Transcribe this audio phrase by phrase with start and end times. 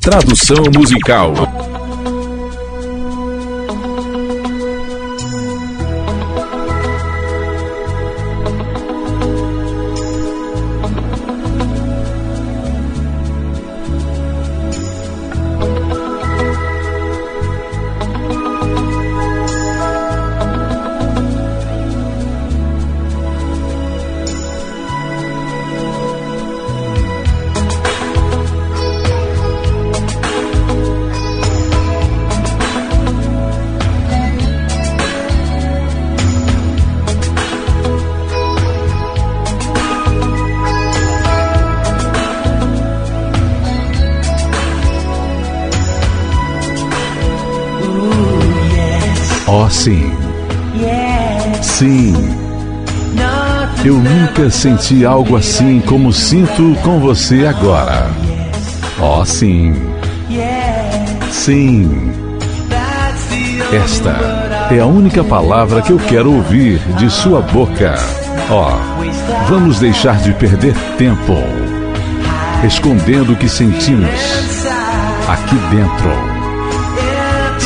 [0.00, 1.34] Tradução musical.
[49.70, 50.12] Oh, sim.
[51.62, 52.12] Sim.
[53.84, 58.10] Eu nunca senti algo assim como sinto com você agora.
[59.00, 59.72] Oh, sim.
[61.30, 62.12] Sim.
[63.72, 64.16] Esta
[64.72, 67.94] é a única palavra que eu quero ouvir de sua boca.
[68.50, 71.36] Oh, vamos deixar de perder tempo
[72.66, 74.10] escondendo o que sentimos
[75.28, 76.29] aqui dentro.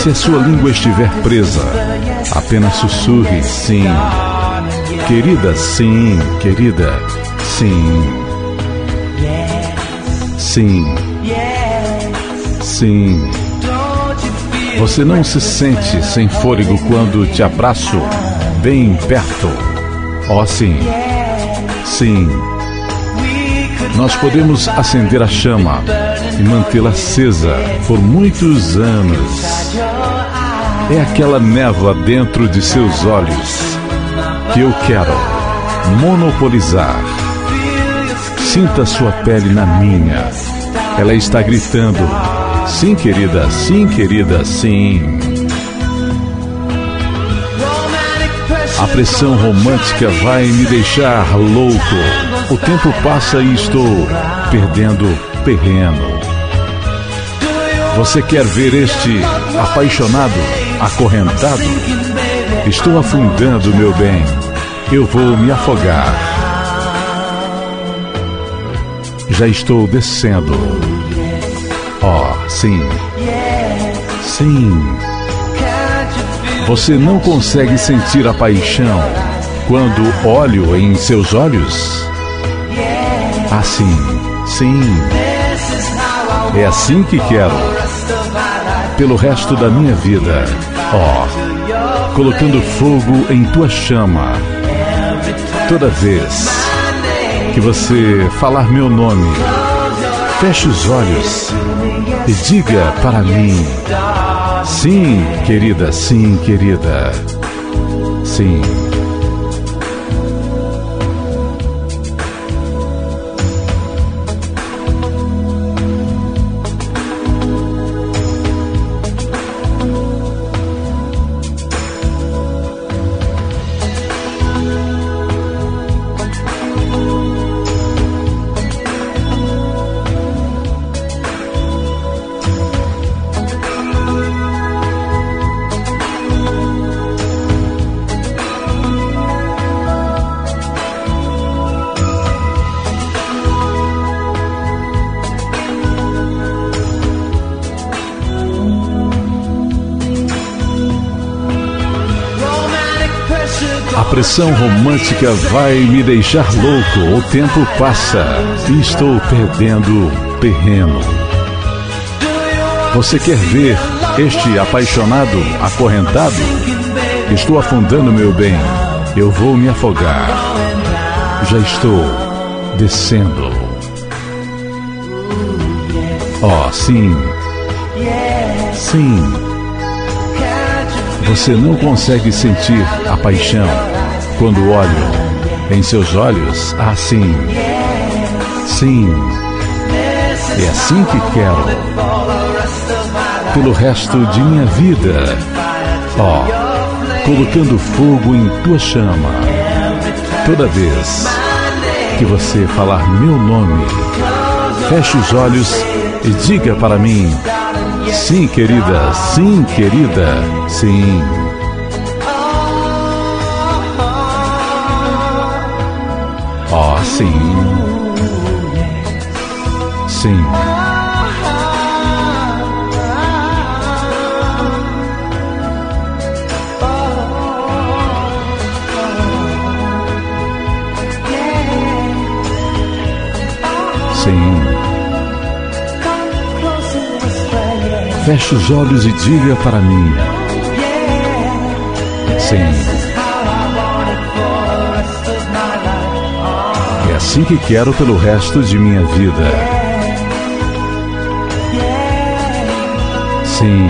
[0.05, 1.63] Se a sua língua estiver presa,
[2.37, 3.87] apenas sussurre sim.
[5.09, 6.93] Querida, sim, querida,
[7.43, 8.03] sim.
[10.37, 10.95] Sim.
[12.61, 13.31] Sim.
[14.79, 17.97] Você não se sente sem fôlego quando te abraço
[18.63, 19.49] bem perto.
[20.29, 20.77] Oh, sim.
[21.87, 22.29] Sim.
[23.97, 25.83] Nós podemos acender a chama
[26.39, 27.57] e mantê-la acesa
[27.87, 29.75] por muitos anos.
[30.91, 33.79] É aquela névoa dentro de seus olhos
[34.53, 35.13] que eu quero
[36.01, 36.97] monopolizar.
[38.39, 40.31] Sinta sua pele na minha.
[40.99, 41.99] Ela está gritando:
[42.67, 45.34] Sim, querida, sim, querida, sim.
[48.79, 52.53] A pressão romântica vai me deixar louco.
[52.53, 54.07] O tempo passa e estou
[54.51, 55.07] perdendo
[55.45, 56.21] terreno.
[57.97, 59.21] Você quer ver este
[59.57, 60.35] apaixonado,
[60.81, 61.63] acorrentado?
[62.67, 64.25] Estou afundando, meu bem.
[64.91, 66.13] Eu vou me afogar.
[69.31, 70.53] Já estou descendo.
[72.03, 72.81] Oh, sim.
[74.23, 75.04] Sim.
[76.67, 79.01] Você não consegue sentir a paixão
[79.69, 82.09] quando olho em seus olhos?
[83.51, 83.97] Assim,
[84.47, 84.81] sim.
[86.57, 87.55] É assim que quero.
[88.97, 90.47] Pelo resto da minha vida.
[90.95, 94.33] Ó, oh, colocando fogo em tua chama.
[95.69, 96.49] Toda vez
[97.53, 99.31] que você falar meu nome,
[100.41, 101.53] feche os olhos
[102.27, 103.67] e diga para mim:
[104.67, 107.13] Sim, querida, sim, querida.
[108.25, 108.94] Sim.
[154.15, 157.19] Pressão romântica vai me deixar louco.
[157.19, 158.25] O tempo passa
[158.71, 160.09] e estou perdendo
[160.41, 161.01] terreno.
[162.95, 163.77] Você quer ver
[164.17, 166.37] este apaixonado acorrentado?
[167.35, 168.55] Estou afundando, meu bem.
[169.17, 170.29] Eu vou me afogar.
[171.51, 172.05] Já estou
[172.79, 173.51] descendo.
[176.41, 177.17] Oh, sim.
[178.75, 179.33] Sim.
[181.27, 183.67] Você não consegue sentir a paixão
[184.39, 185.25] quando olho
[185.71, 187.35] em seus olhos assim.
[188.67, 189.09] Sim,
[190.59, 191.65] é assim que quero.
[193.55, 195.39] Pelo resto de minha vida.
[196.19, 199.31] Ó, oh, colocando fogo em tua chama.
[200.47, 201.27] Toda vez
[202.19, 203.85] que você falar meu nome,
[204.89, 205.75] feche os olhos
[206.25, 207.31] e diga para mim:
[208.13, 210.37] Sim, querida, sim, querida,
[210.69, 211.44] sim.
[216.77, 217.31] Oh, sim.
[220.09, 220.45] Sim.
[234.15, 234.61] Sim.
[238.25, 240.13] Feche os olhos e diga para mim.
[242.41, 242.94] Sim.
[247.25, 249.51] Assim que quero pelo resto de minha vida.
[253.47, 253.89] Sim.